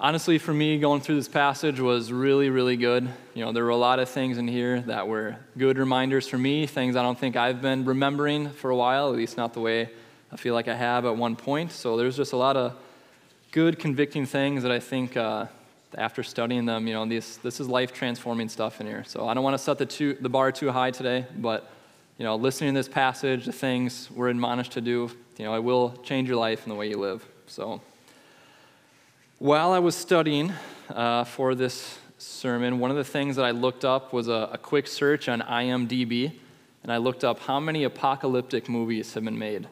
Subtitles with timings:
[0.00, 3.08] honestly, for me, going through this passage was really, really good.
[3.34, 6.38] You know, there were a lot of things in here that were good reminders for
[6.38, 9.60] me, things I don't think I've been remembering for a while, at least not the
[9.60, 9.90] way
[10.32, 11.70] I feel like I have at one point.
[11.70, 12.76] So there's just a lot of
[13.52, 15.46] good, convicting things that I think uh,
[15.98, 19.04] after studying them, you know, this, this is life transforming stuff in here.
[19.04, 21.70] So I don't want to set the, too, the bar too high today, but,
[22.16, 25.62] you know, listening to this passage, the things we're admonished to do, you know, it
[25.62, 27.26] will change your life and the way you live.
[27.46, 27.82] So
[29.40, 30.52] while I was studying
[30.90, 34.58] uh, for this sermon, one of the things that I looked up was a, a
[34.58, 36.32] quick search on IMDb,
[36.82, 39.66] and I looked up how many apocalyptic movies have been made.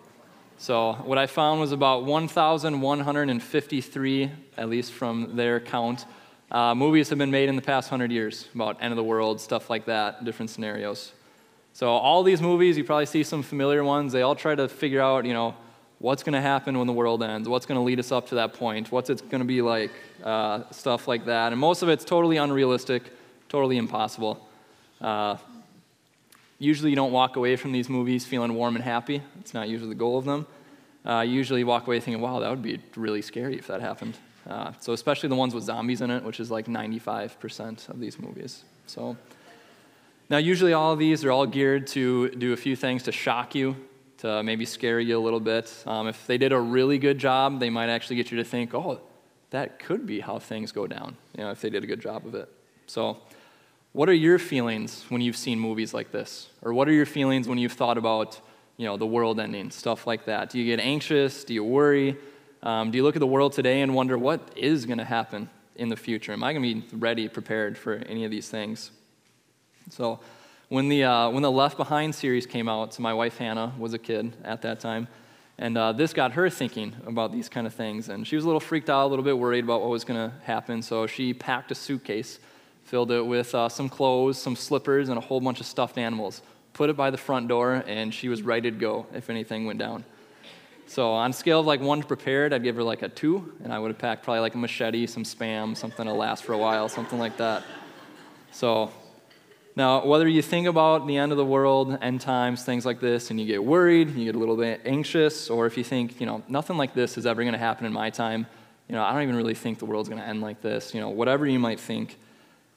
[0.56, 6.06] So, what I found was about 1,153, at least from their count,
[6.50, 9.38] uh, movies have been made in the past 100 years about end of the world,
[9.38, 11.12] stuff like that, different scenarios.
[11.74, 15.02] So, all these movies, you probably see some familiar ones, they all try to figure
[15.02, 15.54] out, you know,
[15.98, 18.36] what's going to happen when the world ends, what's going to lead us up to
[18.36, 19.90] that point, what's it going to be like,
[20.22, 21.52] uh, stuff like that.
[21.52, 23.02] And most of it's totally unrealistic,
[23.48, 24.46] totally impossible.
[25.00, 25.36] Uh,
[26.58, 29.22] Usually, you don't walk away from these movies feeling warm and happy.
[29.40, 30.46] It's not usually the goal of them.
[31.06, 34.18] Uh, you usually walk away thinking, wow, that would be really scary if that happened.
[34.48, 38.18] Uh, so, especially the ones with zombies in it, which is like 95% of these
[38.18, 38.64] movies.
[38.88, 39.16] So,
[40.28, 43.54] now, usually all of these are all geared to do a few things to shock
[43.54, 43.76] you,
[44.18, 45.72] to maybe scare you a little bit.
[45.86, 48.74] Um, if they did a really good job, they might actually get you to think,
[48.74, 49.00] oh,
[49.50, 52.26] that could be how things go down, you know, if they did a good job
[52.26, 52.52] of it.
[52.86, 53.18] So,
[53.92, 56.50] what are your feelings when you've seen movies like this?
[56.62, 58.38] Or what are your feelings when you've thought about,
[58.76, 60.50] you know, the world ending, stuff like that?
[60.50, 61.44] Do you get anxious?
[61.44, 62.16] Do you worry?
[62.62, 65.48] Um, do you look at the world today and wonder what is going to happen
[65.76, 66.32] in the future?
[66.32, 68.90] Am I going to be ready, prepared for any of these things?
[69.90, 70.20] So,
[70.68, 73.94] when the, uh, when the Left Behind series came out, so my wife Hannah was
[73.94, 75.08] a kid at that time,
[75.58, 78.08] and uh, this got her thinking about these kind of things.
[78.08, 80.30] And she was a little freaked out, a little bit worried about what was going
[80.30, 82.38] to happen, so she packed a suitcase
[82.88, 86.40] filled it with uh, some clothes, some slippers, and a whole bunch of stuffed animals.
[86.72, 89.78] Put it by the front door, and she was ready to go if anything went
[89.78, 90.04] down.
[90.86, 93.52] So, on a scale of like one to prepared, I'd give her like a two,
[93.62, 96.54] and I would have packed probably like a machete, some spam, something to last for
[96.54, 97.62] a while, something like that.
[98.52, 98.90] So,
[99.78, 103.30] now, whether you think about the end of the world, end times, things like this,
[103.30, 106.26] and you get worried, you get a little bit anxious, or if you think, you
[106.26, 108.48] know, nothing like this is ever going to happen in my time,
[108.88, 111.00] you know, I don't even really think the world's going to end like this, you
[111.00, 112.18] know, whatever you might think,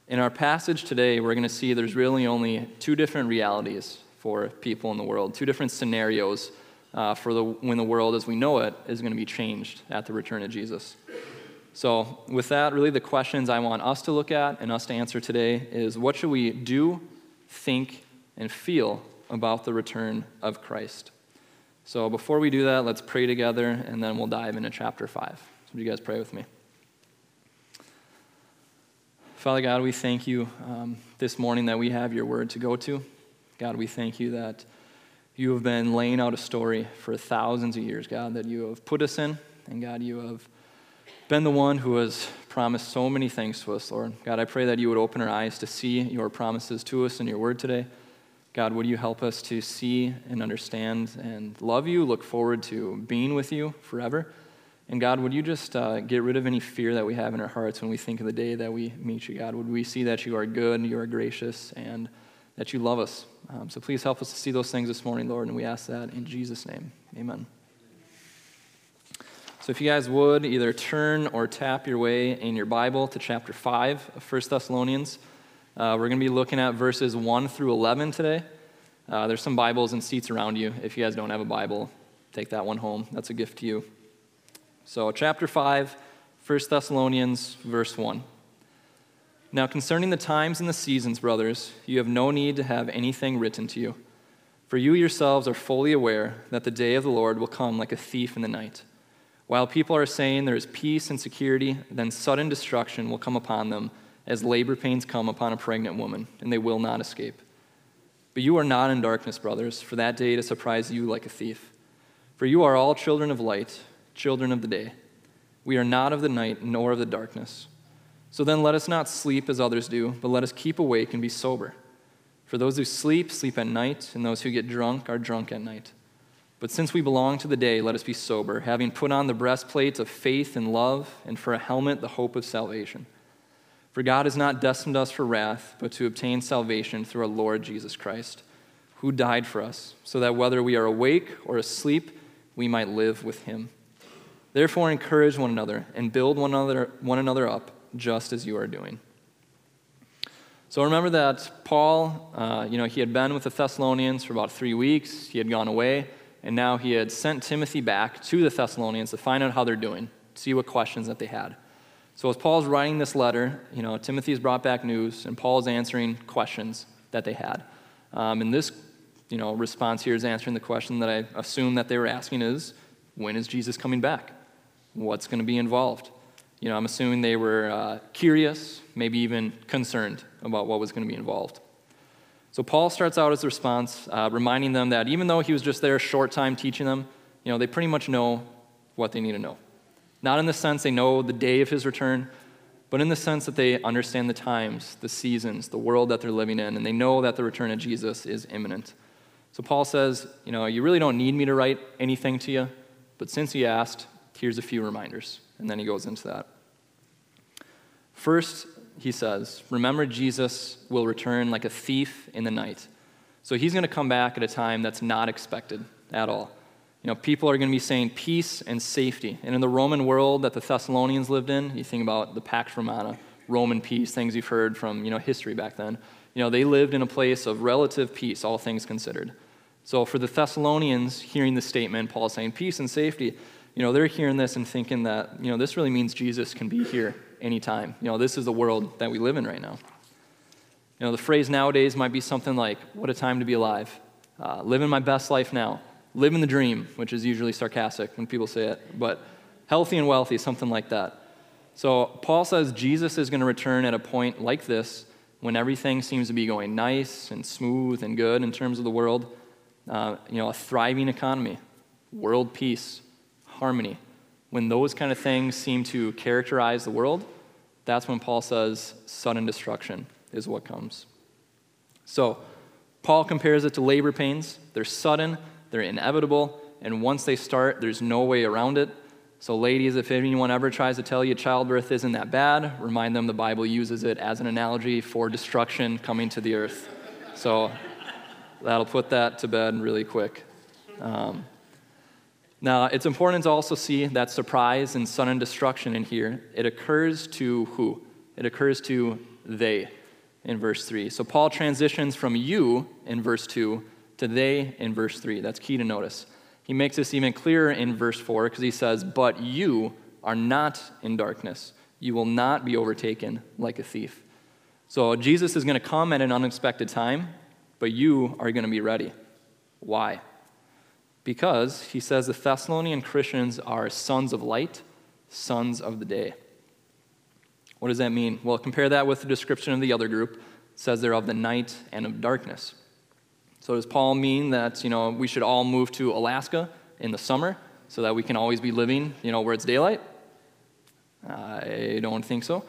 [0.10, 4.50] in our passage today, we're going to see there's really only two different realities for
[4.50, 6.52] people in the world, two different scenarios
[6.94, 9.82] uh, for the, when the world as we know it is going to be changed
[9.90, 10.98] at the return of Jesus.
[11.74, 14.94] So, with that, really the questions I want us to look at and us to
[14.94, 17.00] answer today is what should we do,
[17.48, 18.04] think,
[18.36, 21.12] and feel about the return of Christ?
[21.86, 25.30] So, before we do that, let's pray together and then we'll dive into chapter 5.
[25.38, 25.44] So,
[25.74, 26.44] would you guys pray with me?
[29.38, 32.76] Father God, we thank you um, this morning that we have your word to go
[32.76, 33.04] to.
[33.58, 34.66] God, we thank you that
[35.36, 38.86] you have been laying out a story for thousands of years, God, that you have
[38.86, 39.40] put us in.
[39.68, 40.48] And God, you have
[41.32, 44.12] been the one who has promised so many things to us, Lord.
[44.26, 47.22] God, I pray that you would open our eyes to see your promises to us
[47.22, 47.86] in your word today.
[48.52, 52.98] God, would you help us to see and understand and love you, look forward to
[53.08, 54.34] being with you forever.
[54.90, 57.40] And God, would you just uh, get rid of any fear that we have in
[57.40, 59.56] our hearts when we think of the day that we meet you, God?
[59.56, 62.10] Would we see that you are good, you are gracious, and
[62.58, 63.26] that you love us?
[63.48, 65.88] Um, so please help us to see those things this morning, Lord, and we ask
[65.88, 66.92] that in Jesus' name.
[67.18, 67.46] Amen.
[69.62, 73.20] So if you guys would either turn or tap your way in your Bible to
[73.20, 75.20] chapter 5 of 1 Thessalonians.
[75.78, 78.42] Uh, we're going to be looking at verses 1 through 11 today.
[79.08, 80.74] Uh, there's some Bibles and seats around you.
[80.82, 81.92] If you guys don't have a Bible,
[82.32, 83.08] take that one home.
[83.12, 83.86] That's a gift to you.
[84.84, 85.96] So, chapter 5,
[86.48, 88.24] 1 Thessalonians, verse 1.
[89.52, 93.38] Now, concerning the times and the seasons, brothers, you have no need to have anything
[93.38, 93.94] written to you.
[94.68, 97.92] For you yourselves are fully aware that the day of the Lord will come like
[97.92, 98.82] a thief in the night.
[99.52, 103.70] While people are saying there is peace and security, then sudden destruction will come upon
[103.70, 103.92] them
[104.26, 107.42] as labor pains come upon a pregnant woman, and they will not escape.
[108.34, 111.30] But you are not in darkness, brothers, for that day to surprise you like a
[111.30, 111.70] thief.
[112.38, 113.82] For you are all children of light
[114.16, 114.94] children of the day.
[115.66, 117.68] We are not of the night, nor of the darkness.
[118.30, 121.22] So then let us not sleep as others do, but let us keep awake and
[121.22, 121.74] be sober.
[122.46, 125.60] For those who sleep, sleep at night, and those who get drunk are drunk at
[125.60, 125.92] night.
[126.62, 129.34] But since we belong to the day, let us be sober, having put on the
[129.34, 133.08] breastplate of faith and love, and for a helmet, the hope of salvation.
[133.94, 137.64] For God has not destined us for wrath, but to obtain salvation through our Lord
[137.64, 138.44] Jesus Christ,
[138.98, 142.18] who died for us, so that whether we are awake or asleep,
[142.56, 143.70] we might live with him.
[144.54, 148.68] Therefore, encourage one another and build one another, one another up, just as you are
[148.68, 149.00] doing.
[150.70, 154.52] So remember that Paul, uh, you know, he had been with the Thessalonians for about
[154.52, 155.28] three weeks.
[155.28, 156.08] He had gone away,
[156.44, 159.76] and now he had sent Timothy back to the Thessalonians to find out how they're
[159.76, 161.56] doing, see what questions that they had.
[162.16, 166.18] So as Paul's writing this letter, you know, Timothy's brought back news, and Paul's answering
[166.28, 167.64] questions that they had.
[168.14, 168.72] Um, and this,
[169.30, 172.42] you know, response here is answering the question that I assume that they were asking
[172.42, 172.74] is,
[173.16, 174.34] when is Jesus coming back?
[174.94, 176.10] What's going to be involved?
[176.60, 181.08] You know, I'm assuming they were uh, curious, maybe even concerned about what was going
[181.08, 181.60] to be involved.
[182.52, 185.82] So Paul starts out his response, uh, reminding them that even though he was just
[185.82, 187.08] there a short time teaching them,
[187.44, 188.44] you know, they pretty much know
[188.96, 189.58] what they need to know.
[190.22, 192.30] Not in the sense they know the day of his return,
[192.90, 196.32] but in the sense that they understand the times, the seasons, the world that they're
[196.32, 198.94] living in, and they know that the return of Jesus is imminent.
[199.54, 202.70] So Paul says, you know, you really don't need me to write anything to you,
[203.18, 204.08] but since you asked,
[204.38, 205.40] here's a few reminders.
[205.58, 206.48] And then he goes into that.
[208.14, 208.68] First,
[209.00, 212.88] he says, Remember, Jesus will return like a thief in the night.
[213.44, 216.52] So he's going to come back at a time that's not expected at all.
[217.04, 219.40] You know, people are going to be saying peace and safety.
[219.42, 222.78] And in the Roman world that the Thessalonians lived in, you think about the Pax
[222.78, 223.18] Romana,
[223.48, 225.98] Roman peace, things you've heard from, you know, history back then.
[226.36, 229.34] You know, they lived in a place of relative peace, all things considered.
[229.84, 233.36] So for the Thessalonians hearing the statement, Paul saying peace and safety,
[233.74, 236.70] you know, they're hearing this and thinking that, you know, this really means Jesus can
[236.70, 237.96] be here anytime.
[238.02, 239.78] You know, this is the world that we live in right now.
[241.00, 244.00] You know, the phrase nowadays might be something like, what a time to be alive.
[244.40, 245.82] Uh, living my best life now.
[246.14, 249.24] Living the dream, which is usually sarcastic when people say it, but
[249.68, 251.22] healthy and wealthy, something like that.
[251.74, 255.06] So Paul says Jesus is going to return at a point like this
[255.40, 258.92] when everything seems to be going nice and smooth and good in terms of the
[258.92, 259.26] world.
[259.90, 261.58] Uh, you know, a thriving economy,
[262.12, 263.02] world peace,
[263.46, 263.98] harmony.
[264.52, 267.26] When those kind of things seem to characterize the world,
[267.86, 271.08] that's when Paul says sudden destruction is what comes.
[272.06, 272.38] So,
[273.02, 274.60] Paul compares it to labor pains.
[274.74, 275.38] They're sudden,
[275.72, 278.90] they're inevitable, and once they start, there's no way around it.
[279.40, 283.26] So, ladies, if anyone ever tries to tell you childbirth isn't that bad, remind them
[283.26, 286.90] the Bible uses it as an analogy for destruction coming to the earth.
[287.34, 287.72] So,
[288.62, 290.44] that'll put that to bed really quick.
[291.00, 291.46] Um,
[292.64, 296.44] now, it's important to also see that surprise and sudden destruction in here.
[296.54, 298.04] It occurs to who?
[298.38, 299.90] It occurs to they
[300.44, 301.10] in verse 3.
[301.10, 303.84] So Paul transitions from you in verse 2
[304.18, 305.42] to they in verse 3.
[305.42, 306.28] That's key to notice.
[306.62, 309.94] He makes this even clearer in verse 4 because he says, But you
[310.24, 311.74] are not in darkness.
[312.00, 314.22] You will not be overtaken like a thief.
[314.88, 317.30] So Jesus is going to come at an unexpected time,
[317.80, 319.14] but you are going to be ready.
[319.80, 320.22] Why?
[321.24, 324.82] Because he says the Thessalonian Christians are sons of light,
[325.30, 326.34] sons of the day.
[327.80, 328.40] What does that mean?
[328.44, 330.36] Well, compare that with the description of the other group.
[330.36, 332.76] It says they're of the night and of darkness.
[333.60, 336.70] So does Paul mean that, you know, we should all move to Alaska
[337.00, 337.58] in the summer
[337.88, 340.02] so that we can always be living, you know, where it's daylight?
[341.28, 342.66] I don't think so.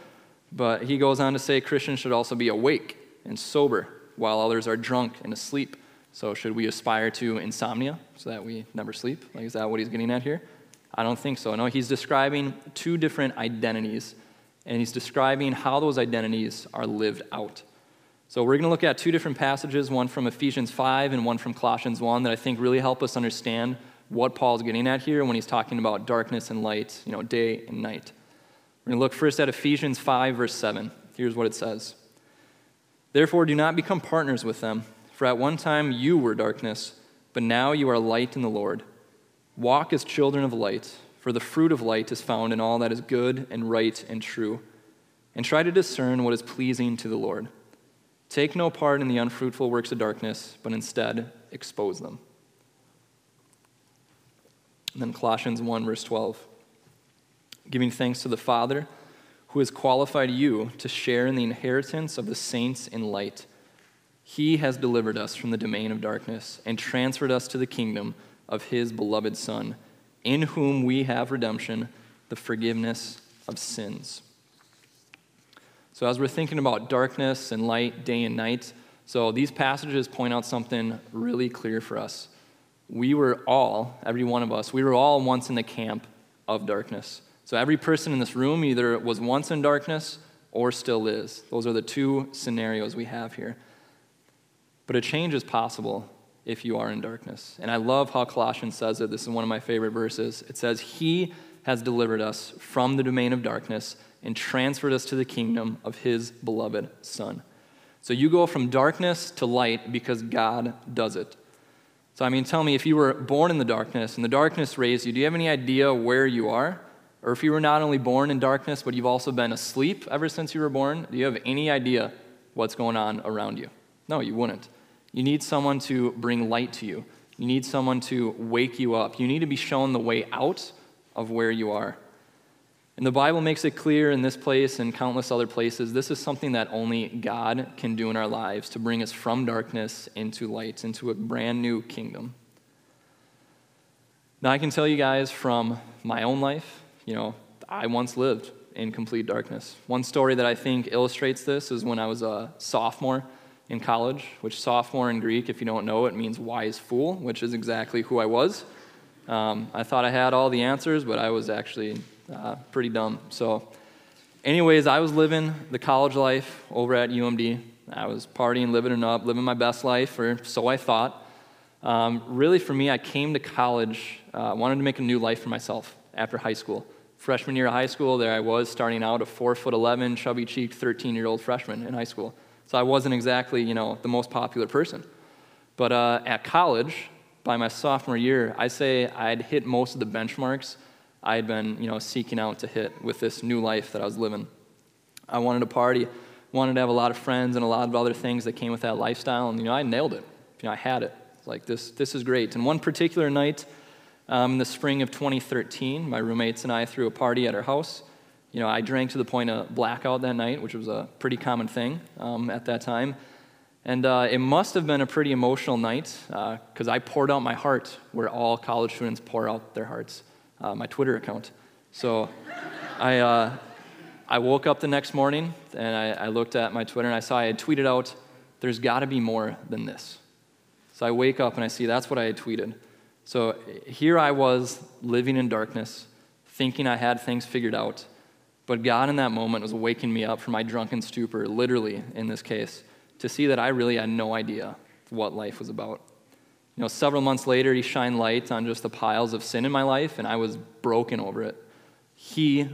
[0.50, 4.69] But he goes on to say Christians should also be awake and sober while others
[4.69, 5.76] are drunk and asleep.
[6.14, 9.25] So, should we aspire to insomnia so that we never sleep?
[9.35, 10.43] Like, is that what he's getting at here?
[10.94, 11.55] I don't think so.
[11.55, 14.14] No, he's describing two different identities,
[14.67, 17.62] and he's describing how those identities are lived out.
[18.28, 21.38] So, we're going to look at two different passages, one from Ephesians 5 and one
[21.38, 23.78] from Colossians 1, that I think really help us understand
[24.11, 27.64] what Paul's getting at here when he's talking about darkness and light, you know, day
[27.66, 28.12] and night.
[28.85, 30.90] We're going to look first at Ephesians 5, verse 7.
[31.16, 31.95] Here's what it says
[33.12, 34.85] Therefore, do not become partners with them.
[35.12, 36.95] For at one time you were darkness,
[37.33, 38.83] but now you are light in the Lord.
[39.57, 42.92] Walk as children of light, for the fruit of light is found in all that
[42.92, 44.61] is good and right and true.
[45.35, 47.49] And try to discern what is pleasing to the Lord.
[48.28, 52.19] Take no part in the unfruitful works of darkness, but instead expose them.
[54.95, 56.38] And then Colossians 1, verse 12.
[57.71, 58.88] Giving thanks to the Father
[59.49, 63.47] who has qualified you to share in the inheritance of the saints in light.
[64.25, 68.14] He has delivered us from the domain of darkness and transferred us to the kingdom
[68.49, 69.76] of His beloved Son,
[70.25, 71.88] in whom we have redemption,
[72.29, 74.23] the forgiveness of sins.
[75.93, 78.73] So, as we're thinking about darkness and light, day and night,
[79.07, 82.29] so these passages point out something really clear for us.
[82.88, 86.07] We were all, every one of us, we were all once in the camp
[86.49, 87.23] of darkness.
[87.45, 90.19] So, every person in this room either was once in darkness
[90.52, 91.43] or still is.
[91.50, 93.57] Those are the two scenarios we have here.
[94.92, 96.06] But a change is possible
[96.44, 97.56] if you are in darkness.
[97.58, 99.11] And I love how Colossians says it.
[99.11, 100.44] This is one of my favorite verses.
[100.50, 101.32] It says, He
[101.62, 105.96] has delivered us from the domain of darkness and transferred us to the kingdom of
[105.96, 107.42] his beloved Son.
[108.02, 111.37] So you go from darkness to light because God does it.
[112.12, 114.76] So, I mean, tell me, if you were born in the darkness and the darkness
[114.76, 116.82] raised you, do you have any idea where you are?
[117.22, 120.28] Or if you were not only born in darkness, but you've also been asleep ever
[120.28, 122.12] since you were born, do you have any idea
[122.52, 123.70] what's going on around you?
[124.06, 124.68] No, you wouldn't.
[125.12, 127.04] You need someone to bring light to you.
[127.37, 129.21] You need someone to wake you up.
[129.21, 130.73] You need to be shown the way out
[131.14, 131.97] of where you are.
[132.97, 136.19] And the Bible makes it clear in this place and countless other places this is
[136.19, 140.47] something that only God can do in our lives to bring us from darkness into
[140.47, 142.35] light, into a brand new kingdom.
[144.42, 147.35] Now, I can tell you guys from my own life, you know,
[147.69, 149.76] I once lived in complete darkness.
[149.87, 153.25] One story that I think illustrates this is when I was a sophomore
[153.73, 157.43] in college, which sophomore in Greek, if you don't know it, means wise fool, which
[157.43, 158.64] is exactly who I was.
[159.26, 161.99] Um, I thought I had all the answers, but I was actually
[162.31, 163.19] uh, pretty dumb.
[163.31, 163.67] So,
[164.45, 167.62] anyways, I was living the college life over at UMD.
[167.91, 171.26] I was partying, living it up, living my best life, or so I thought.
[171.83, 175.41] Um, really, for me, I came to college, uh, wanted to make a new life
[175.41, 176.85] for myself after high school.
[177.17, 180.45] Freshman year of high school, there I was starting out a four foot 11, chubby
[180.45, 182.35] cheeked 13 year old freshman in high school.
[182.73, 185.05] So I wasn't exactly, you know, the most popular person.
[185.76, 187.11] But uh, at college,
[187.45, 190.76] by my sophomore year, I say I'd hit most of the benchmarks
[191.23, 194.07] I had been, you know, seeking out to hit with this new life that I
[194.07, 194.47] was living.
[195.29, 196.09] I wanted to party,
[196.50, 198.73] wanted to have a lot of friends and a lot of other things that came
[198.73, 200.25] with that lifestyle, and you know, I nailed it.
[200.62, 201.14] You know, I had it.
[201.37, 202.55] It's like this, this is great.
[202.55, 203.67] And one particular night,
[204.31, 207.61] um, in the spring of 2013, my roommates and I threw a party at our
[207.61, 208.02] house.
[208.52, 211.38] You know, I drank to the point of blackout that night, which was a pretty
[211.38, 213.16] common thing um, at that time.
[213.85, 217.40] And uh, it must have been a pretty emotional night because uh, I poured out
[217.40, 220.23] my heart where all college students pour out their hearts
[220.61, 221.50] uh, my Twitter account.
[221.90, 222.28] So
[222.99, 223.56] I, uh,
[224.28, 227.21] I woke up the next morning and I, I looked at my Twitter and I
[227.21, 228.14] saw I had tweeted out,
[228.61, 230.18] There's got to be more than this.
[230.92, 232.75] So I wake up and I see that's what I had tweeted.
[233.25, 233.56] So
[233.87, 236.06] here I was living in darkness,
[236.47, 238.04] thinking I had things figured out.
[238.66, 242.26] But God in that moment was waking me up from my drunken stupor, literally in
[242.26, 242.85] this case,
[243.19, 244.76] to see that I really had no idea
[245.11, 246.00] what life was about.
[246.76, 249.73] You know, several months later, he shined light on just the piles of sin in
[249.73, 251.62] my life, and I was broken over it.
[252.14, 252.69] He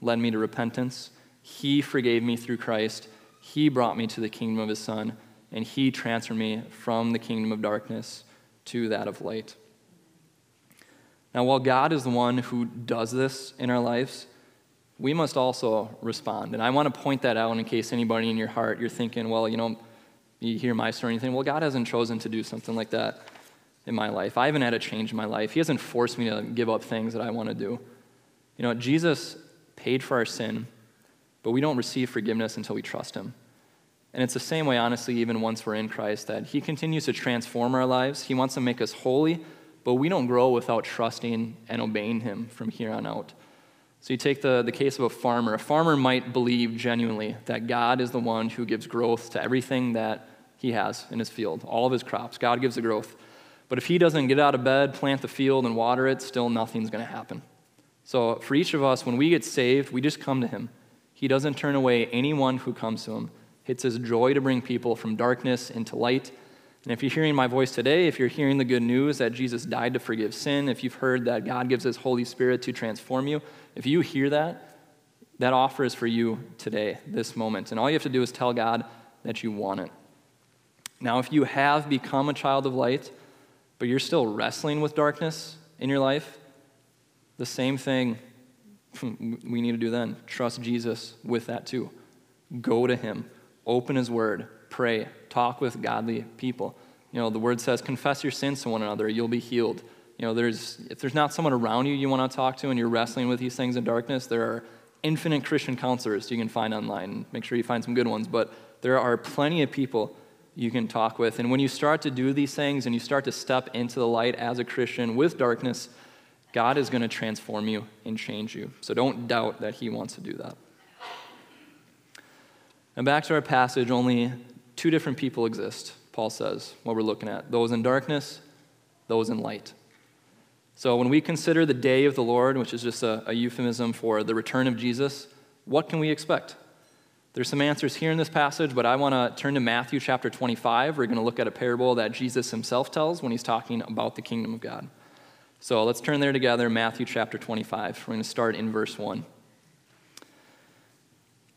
[0.00, 1.10] led me to repentance.
[1.42, 3.08] He forgave me through Christ.
[3.40, 5.16] He brought me to the kingdom of his Son,
[5.52, 8.24] and he transferred me from the kingdom of darkness
[8.66, 9.54] to that of light.
[11.32, 14.26] Now, while God is the one who does this in our lives,
[14.98, 16.54] we must also respond.
[16.54, 19.28] And I want to point that out in case anybody in your heart, you're thinking,
[19.28, 19.78] well, you know,
[20.40, 23.20] you hear my story and think, well, God hasn't chosen to do something like that
[23.86, 24.36] in my life.
[24.36, 25.52] I haven't had a change in my life.
[25.52, 27.78] He hasn't forced me to give up things that I want to do.
[28.56, 29.36] You know, Jesus
[29.76, 30.66] paid for our sin,
[31.42, 33.34] but we don't receive forgiveness until we trust Him.
[34.12, 37.12] And it's the same way, honestly, even once we're in Christ, that He continues to
[37.12, 38.24] transform our lives.
[38.24, 39.44] He wants to make us holy,
[39.84, 43.34] but we don't grow without trusting and obeying Him from here on out.
[44.06, 45.54] So you take the, the case of a farmer.
[45.54, 49.94] A farmer might believe genuinely that God is the one who gives growth to everything
[49.94, 52.38] that he has in his field, all of his crops.
[52.38, 53.16] God gives the growth.
[53.68, 56.48] But if he doesn't get out of bed, plant the field, and water it, still
[56.48, 57.42] nothing's going to happen.
[58.04, 60.68] So for each of us, when we get saved, we just come to him.
[61.12, 63.32] He doesn't turn away anyone who comes to him.
[63.66, 66.30] It's his joy to bring people from darkness into light.
[66.86, 69.64] And if you're hearing my voice today, if you're hearing the good news that Jesus
[69.64, 73.26] died to forgive sin, if you've heard that God gives his Holy Spirit to transform
[73.26, 73.42] you,
[73.74, 74.78] if you hear that,
[75.40, 77.72] that offer is for you today, this moment.
[77.72, 78.84] And all you have to do is tell God
[79.24, 79.90] that you want it.
[81.00, 83.10] Now, if you have become a child of light,
[83.80, 86.38] but you're still wrestling with darkness in your life,
[87.36, 88.16] the same thing
[89.02, 90.14] we need to do then.
[90.28, 91.90] Trust Jesus with that too.
[92.60, 93.28] Go to Him,
[93.66, 96.76] open His Word, pray, talk with godly people.
[97.12, 99.82] You know, the Word says, confess your sins to one another, you'll be healed.
[100.18, 102.78] You know, there's, if there's not someone around you you want to talk to and
[102.78, 104.64] you're wrestling with these things in darkness, there are
[105.02, 107.26] infinite Christian counselors you can find online.
[107.32, 108.26] Make sure you find some good ones.
[108.26, 110.16] But there are plenty of people
[110.54, 111.38] you can talk with.
[111.38, 114.06] And when you start to do these things and you start to step into the
[114.06, 115.90] light as a Christian with darkness,
[116.52, 118.72] God is going to transform you and change you.
[118.80, 120.56] So don't doubt that He wants to do that.
[122.96, 124.32] And back to our passage, only
[124.76, 128.40] two different people exist, Paul says, what we're looking at those in darkness,
[129.08, 129.72] those in light.
[130.74, 133.92] So when we consider the day of the Lord, which is just a, a euphemism
[133.92, 135.26] for the return of Jesus,
[135.64, 136.54] what can we expect?
[137.32, 140.30] There's some answers here in this passage, but I want to turn to Matthew chapter
[140.30, 140.96] 25.
[140.96, 144.16] We're going to look at a parable that Jesus himself tells when he's talking about
[144.16, 144.88] the kingdom of God.
[145.60, 148.04] So let's turn there together, Matthew chapter 25.
[148.06, 149.24] We're going to start in verse 1.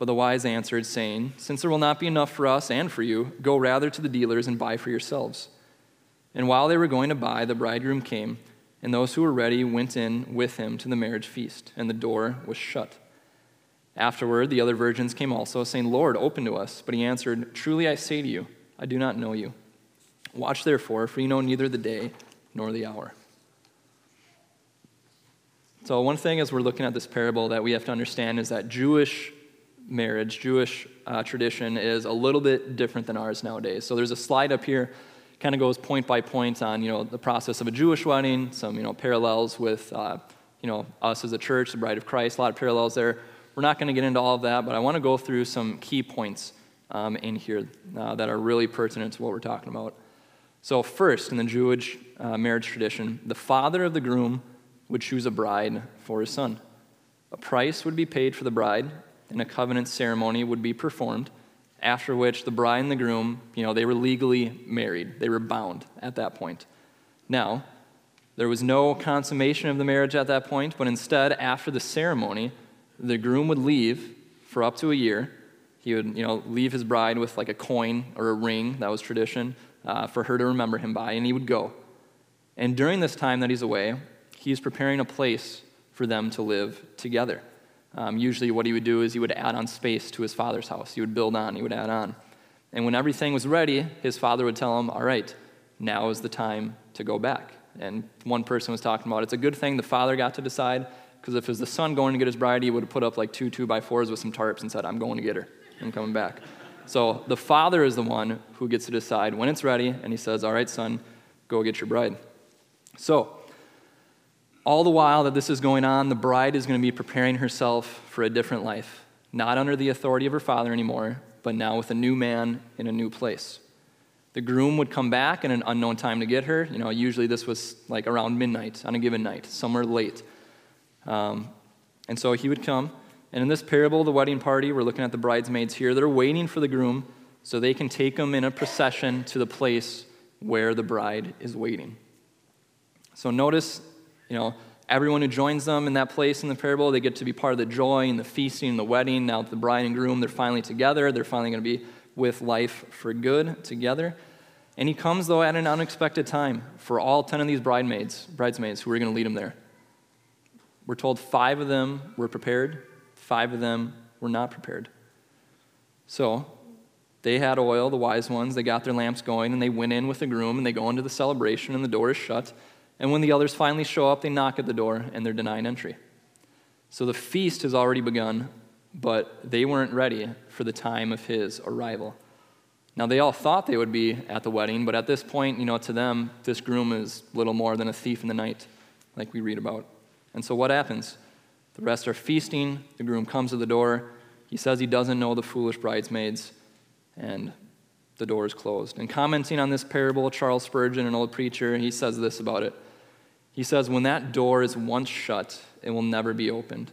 [0.00, 3.02] But the wise answered, saying, Since there will not be enough for us and for
[3.02, 5.50] you, go rather to the dealers and buy for yourselves.
[6.34, 8.38] And while they were going to buy, the bridegroom came,
[8.82, 11.92] and those who were ready went in with him to the marriage feast, and the
[11.92, 12.94] door was shut.
[13.94, 16.82] Afterward, the other virgins came also, saying, Lord, open to us.
[16.82, 18.46] But he answered, Truly I say to you,
[18.78, 19.52] I do not know you.
[20.32, 22.12] Watch therefore, for you know neither the day
[22.54, 23.12] nor the hour.
[25.84, 28.48] So, one thing as we're looking at this parable that we have to understand is
[28.48, 29.34] that Jewish
[29.88, 33.84] marriage, Jewish uh, tradition, is a little bit different than ours nowadays.
[33.84, 34.92] So, there's a slide up here,
[35.40, 38.52] kind of goes point by point on you know the process of a Jewish wedding,
[38.52, 40.18] some you know parallels with uh,
[40.62, 43.18] you know us as a church, the Bride of Christ, a lot of parallels there.
[43.54, 45.44] We're not going to get into all of that, but I want to go through
[45.44, 46.52] some key points
[46.90, 49.94] um, in here uh, that are really pertinent to what we're talking about.
[50.62, 54.42] So, first, in the Jewish uh, marriage tradition, the father of the groom
[54.88, 56.60] would choose a bride for his son.
[57.32, 58.90] A price would be paid for the bride,
[59.30, 61.30] and a covenant ceremony would be performed,
[61.82, 65.18] after which the bride and the groom, you know, they were legally married.
[65.18, 66.66] They were bound at that point.
[67.28, 67.64] Now,
[68.36, 72.52] there was no consummation of the marriage at that point, but instead, after the ceremony,
[72.98, 74.14] the groom would leave
[74.46, 75.30] for up to a year.
[75.78, 78.90] He would, you know, leave his bride with like a coin or a ring, that
[78.90, 81.72] was tradition, uh, for her to remember him by, and he would go.
[82.56, 83.96] And during this time that he's away,
[84.36, 87.42] he's preparing a place for them to live together.
[87.94, 90.68] Um, usually, what he would do is he would add on space to his father's
[90.68, 90.94] house.
[90.94, 92.14] He would build on, he would add on.
[92.72, 95.34] And when everything was ready, his father would tell him, All right,
[95.78, 97.52] now is the time to go back.
[97.78, 100.86] And one person was talking about it's a good thing the father got to decide,
[101.20, 103.02] because if it was the son going to get his bride, he would have put
[103.02, 105.36] up like two two by fours with some tarps and said, I'm going to get
[105.36, 105.48] her.
[105.80, 106.40] I'm coming back.
[106.86, 110.16] So the father is the one who gets to decide when it's ready, and he
[110.16, 111.00] says, All right, son,
[111.48, 112.16] go get your bride.
[112.96, 113.39] So,
[114.64, 117.36] all the while that this is going on, the bride is going to be preparing
[117.36, 121.76] herself for a different life, not under the authority of her father anymore, but now
[121.76, 123.60] with a new man in a new place.
[124.32, 126.68] The groom would come back in an unknown time to get her.
[126.70, 130.22] You know, usually this was like around midnight on a given night, somewhere late.
[131.06, 131.48] Um,
[132.08, 132.92] and so he would come.
[133.32, 135.94] And in this parable, the wedding party, we're looking at the bridesmaids here.
[135.94, 137.06] They're waiting for the groom
[137.42, 140.04] so they can take him in a procession to the place
[140.40, 141.96] where the bride is waiting.
[143.14, 143.80] So notice
[144.30, 144.54] you know,
[144.88, 147.52] everyone who joins them in that place in the parable, they get to be part
[147.52, 149.26] of the joy and the feasting and the wedding.
[149.26, 151.12] Now, the bride and groom, they're finally together.
[151.12, 154.16] They're finally going to be with life for good together.
[154.76, 158.80] And he comes, though, at an unexpected time for all 10 of these bridesmaids, bridesmaids
[158.80, 159.54] who are going to lead him there.
[160.86, 164.88] We're told five of them were prepared, five of them were not prepared.
[166.06, 166.46] So,
[167.22, 170.08] they had oil, the wise ones, they got their lamps going, and they went in
[170.08, 172.52] with the groom, and they go into the celebration, and the door is shut.
[173.00, 175.66] And when the others finally show up, they knock at the door and they're denied
[175.66, 175.96] entry.
[176.90, 178.50] So the feast has already begun,
[178.94, 182.14] but they weren't ready for the time of his arrival.
[182.96, 185.64] Now, they all thought they would be at the wedding, but at this point, you
[185.64, 188.66] know, to them, this groom is little more than a thief in the night,
[189.16, 189.86] like we read about.
[190.34, 191.16] And so what happens?
[191.74, 192.84] The rest are feasting.
[192.98, 194.10] The groom comes to the door.
[194.48, 196.52] He says he doesn't know the foolish bridesmaids,
[197.16, 197.52] and
[198.18, 198.98] the door is closed.
[198.98, 202.74] And commenting on this parable, Charles Spurgeon, an old preacher, he says this about it.
[203.52, 206.92] He says, When that door is once shut, it will never be opened.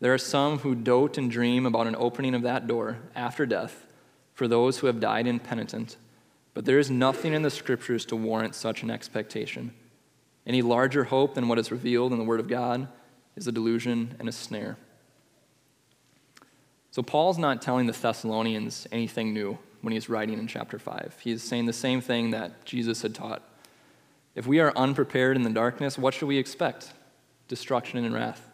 [0.00, 3.86] There are some who dote and dream about an opening of that door after death
[4.34, 5.96] for those who have died impenitent,
[6.52, 9.72] but there is nothing in the scriptures to warrant such an expectation.
[10.46, 12.88] Any larger hope than what is revealed in the Word of God
[13.36, 14.76] is a delusion and a snare.
[16.90, 21.20] So, Paul's not telling the Thessalonians anything new when he's writing in chapter 5.
[21.22, 23.42] He's saying the same thing that Jesus had taught
[24.34, 26.92] if we are unprepared in the darkness, what should we expect?
[27.48, 28.48] Destruction and wrath.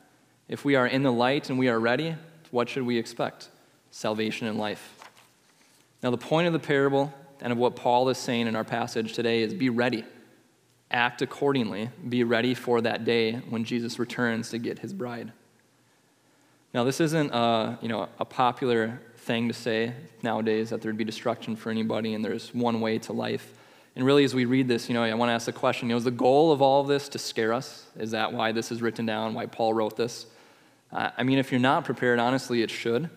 [0.48, 2.16] If we are in the light and we are ready,
[2.50, 3.48] what should we expect?
[3.90, 4.98] Salvation and life.
[6.02, 9.12] Now, the point of the parable and of what Paul is saying in our passage
[9.12, 10.04] today is be ready.
[10.90, 11.90] Act accordingly.
[12.08, 15.32] Be ready for that day when Jesus returns to get his bride.
[16.74, 21.04] Now, this isn't a, you know, a popular thing to say nowadays that there'd be
[21.04, 23.52] destruction for anybody and there's one way to life.
[24.00, 25.92] And really, as we read this, you know, I want to ask the question, you
[25.92, 27.84] know, is the goal of all of this to scare us?
[27.98, 30.24] Is that why this is written down, why Paul wrote this?
[30.90, 33.10] Uh, I mean, if you're not prepared, honestly, it should.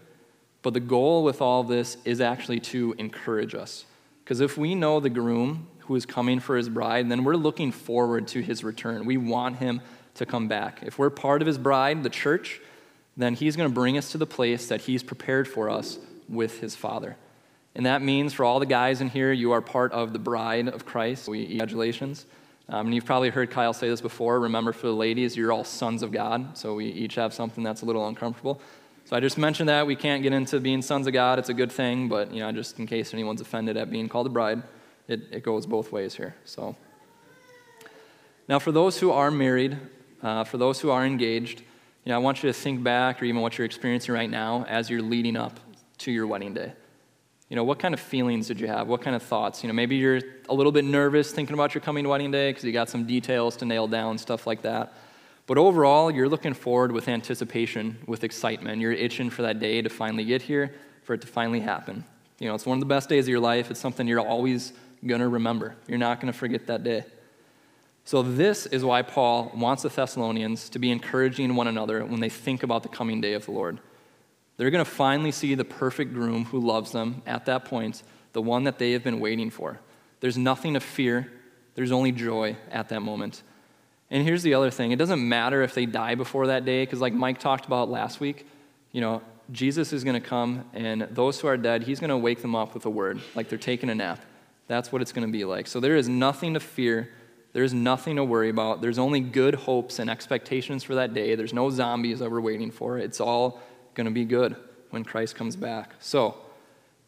[0.62, 3.86] But the goal with all of this is actually to encourage us.
[4.26, 7.72] Because if we know the groom who is coming for his bride, then we're looking
[7.72, 9.06] forward to his return.
[9.06, 9.80] We want him
[10.16, 10.80] to come back.
[10.84, 12.60] If we're part of his bride, the church,
[13.16, 16.60] then he's going to bring us to the place that he's prepared for us with
[16.60, 17.16] his father.
[17.76, 20.68] And that means for all the guys in here, you are part of the bride
[20.68, 21.28] of Christ.
[21.28, 22.26] We, congratulations.
[22.70, 24.40] Um, and you've probably heard Kyle say this before.
[24.40, 26.58] Remember, for the ladies, you're all sons of God.
[26.58, 28.62] So we each have something that's a little uncomfortable.
[29.06, 29.86] So I just mentioned that.
[29.86, 31.40] We can't get into being sons of God.
[31.40, 34.28] It's a good thing, but, you know, just in case anyone's offended at being called
[34.28, 34.64] a bride,
[35.08, 36.36] it, it goes both ways here.
[36.46, 36.76] So.
[38.48, 39.78] Now, for those who are married,
[40.22, 41.60] uh, for those who are engaged,
[42.06, 44.66] you know, I want you to think back or even what you're experiencing right now
[44.70, 45.60] as you're leading up
[46.00, 46.74] to your wedding day.
[47.54, 48.88] You know, what kind of feelings did you have?
[48.88, 49.62] What kind of thoughts?
[49.62, 52.64] You know, maybe you're a little bit nervous thinking about your coming wedding day because
[52.64, 54.92] you got some details to nail down, stuff like that.
[55.46, 58.82] But overall, you're looking forward with anticipation, with excitement.
[58.82, 62.04] You're itching for that day to finally get here, for it to finally happen.
[62.40, 63.70] You know, it's one of the best days of your life.
[63.70, 64.74] It's something you're always
[65.06, 65.76] going to remember.
[65.88, 67.04] You're not going to forget that day.
[68.04, 72.30] So, this is why Paul wants the Thessalonians to be encouraging one another when they
[72.30, 73.80] think about the coming day of the Lord.
[74.58, 78.42] They're going to finally see the perfect groom who loves them at that point, the
[78.42, 79.80] one that they have been waiting for.
[80.20, 81.32] There's nothing to fear,
[81.76, 83.44] there's only joy at that moment.
[84.10, 87.02] And here's the other thing it doesn't matter if they die before that day, because,
[87.02, 88.46] like Mike talked about last week,
[88.92, 92.18] you know, Jesus is going to come, and those who are dead, he's going to
[92.18, 94.20] wake them up with a word, like they're taking a nap.
[94.68, 95.68] That's what it's going to be like.
[95.68, 97.10] So there is nothing to fear.
[97.52, 98.82] There's nothing to worry about.
[98.82, 101.36] There's only good hopes and expectations for that day.
[101.36, 102.98] There's no zombies that we're waiting for.
[102.98, 103.62] It's all
[103.94, 104.56] going to be good
[104.90, 105.94] when Christ comes back.
[106.00, 106.38] So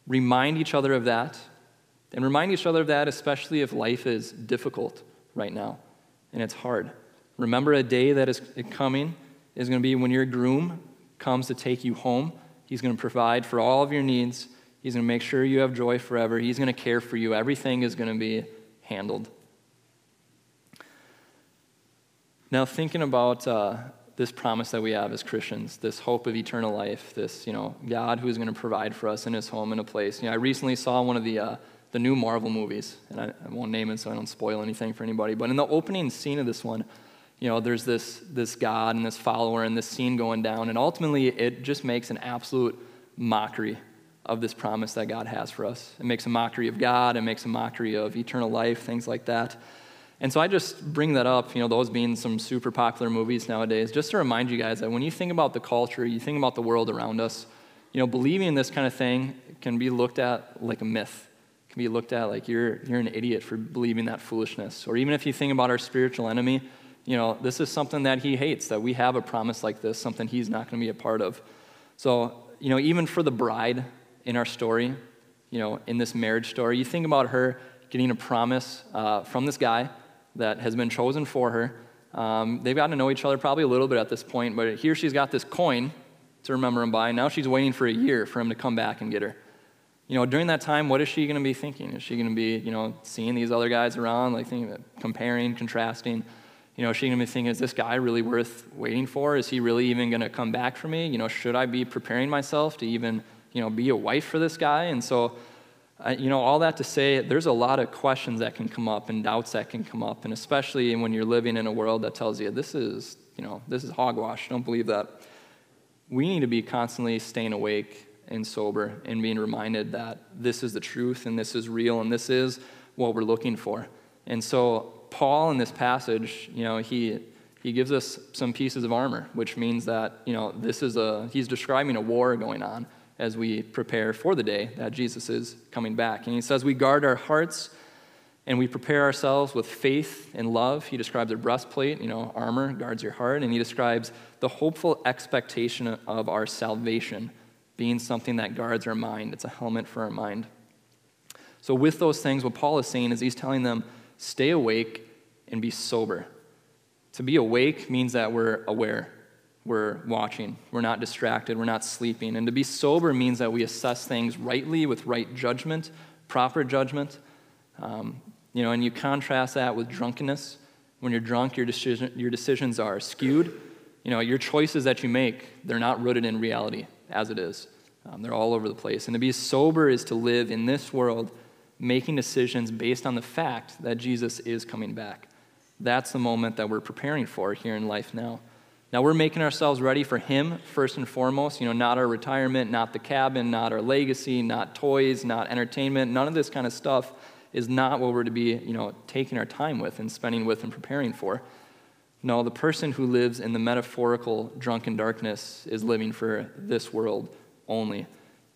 [0.06, 1.38] remind each other of that.
[2.12, 5.02] And remind each other of that, especially if life is difficult
[5.34, 5.78] right now
[6.32, 6.90] and it's hard.
[7.36, 9.14] Remember, a day that is coming
[9.54, 10.80] is going to be when your groom
[11.18, 12.32] comes to take you home.
[12.66, 14.48] He's going to provide for all of your needs.
[14.82, 16.38] He's going to make sure you have joy forever.
[16.38, 17.34] He's going to care for you.
[17.34, 18.44] Everything is going to be
[18.82, 19.28] handled.
[22.50, 23.78] Now, thinking about uh,
[24.16, 27.76] this promise that we have as Christians, this hope of eternal life, this, you know,
[27.86, 30.22] God who is going to provide for us in his home in a place.
[30.22, 31.56] You know, I recently saw one of the, uh,
[31.92, 34.94] the new Marvel movies, and I, I won't name it so I don't spoil anything
[34.94, 36.84] for anybody, but in the opening scene of this one,
[37.40, 40.78] you know, there's this, this God and this follower and this scene going down, and
[40.78, 42.78] ultimately it just makes an absolute
[43.18, 43.76] mockery
[44.24, 45.92] of this promise that God has for us.
[46.00, 49.26] It makes a mockery of God, it makes a mockery of eternal life, things like
[49.26, 49.56] that.
[50.20, 53.48] And so I just bring that up, you know, those being some super popular movies
[53.48, 56.38] nowadays, just to remind you guys that when you think about the culture, you think
[56.38, 57.46] about the world around us,
[57.92, 61.28] you know, believing in this kind of thing can be looked at like a myth.
[61.68, 64.86] It can be looked at like you're, you're an idiot for believing that foolishness.
[64.86, 66.62] Or even if you think about our spiritual enemy,
[67.04, 69.98] you know, this is something that he hates, that we have a promise like this,
[69.98, 71.42] something he's not going to be a part of.
[71.98, 73.84] So, you know, even for the bride
[74.24, 74.94] in our story,
[75.50, 79.44] you know, in this marriage story, you think about her getting a promise uh, from
[79.44, 79.90] this guy
[80.38, 81.76] that has been chosen for her.
[82.18, 84.76] Um, they've gotten to know each other probably a little bit at this point, but
[84.76, 85.92] here she's got this coin
[86.44, 87.12] to remember him by.
[87.12, 89.36] Now she's waiting for a year for him to come back and get her.
[90.08, 91.92] You know, during that time, what is she going to be thinking?
[91.94, 95.54] Is she going to be, you know, seeing these other guys around, like thinking, comparing,
[95.56, 96.22] contrasting?
[96.76, 99.36] You know, is she going to be thinking, is this guy really worth waiting for?
[99.36, 101.08] Is he really even going to come back for me?
[101.08, 104.38] You know, should I be preparing myself to even, you know, be a wife for
[104.38, 104.84] this guy?
[104.84, 105.32] And so
[106.18, 109.08] you know, all that to say, there's a lot of questions that can come up
[109.08, 112.14] and doubts that can come up, and especially when you're living in a world that
[112.14, 114.48] tells you this is, you know, this is hogwash.
[114.48, 115.22] Don't believe that.
[116.08, 120.72] We need to be constantly staying awake and sober and being reminded that this is
[120.72, 122.60] the truth and this is real and this is
[122.96, 123.88] what we're looking for.
[124.26, 127.20] And so, Paul in this passage, you know, he
[127.62, 131.28] he gives us some pieces of armor, which means that you know this is a
[131.32, 132.86] he's describing a war going on
[133.18, 136.26] as we prepare for the day that Jesus is coming back.
[136.26, 137.70] And he says we guard our hearts
[138.46, 140.86] and we prepare ourselves with faith and love.
[140.86, 145.02] He describes a breastplate, you know, armor guards your heart, and he describes the hopeful
[145.04, 147.30] expectation of our salvation
[147.76, 149.32] being something that guards our mind.
[149.32, 150.46] It's a helmet for our mind.
[151.60, 153.82] So, with those things, what Paul is saying is he's telling them,
[154.16, 155.02] stay awake
[155.48, 156.26] and be sober.
[157.14, 159.10] To be awake means that we're aware
[159.66, 160.56] we're watching.
[160.70, 161.58] We're not distracted.
[161.58, 162.36] We're not sleeping.
[162.36, 165.90] And to be sober means that we assess things rightly with right judgment,
[166.28, 167.18] proper judgment.
[167.80, 170.58] Um, you know, and you contrast that with drunkenness.
[171.00, 173.60] When you're drunk, your, decision, your decisions are skewed.
[174.04, 177.66] You know, your choices that you make, they're not rooted in reality as it is.
[178.06, 179.08] Um, they're all over the place.
[179.08, 181.32] And to be sober is to live in this world
[181.78, 185.28] making decisions based on the fact that Jesus is coming back.
[185.80, 188.40] That's the moment that we're preparing for here in life now.
[188.92, 192.70] Now we're making ourselves ready for Him first and foremost, you know, not our retirement,
[192.70, 196.72] not the cabin, not our legacy, not toys, not entertainment, none of this kind of
[196.72, 197.12] stuff
[197.52, 200.62] is not what we're to be, you know, taking our time with and spending with
[200.62, 201.42] and preparing for.
[202.22, 207.28] No, the person who lives in the metaphorical drunken darkness is living for this world
[207.68, 208.06] only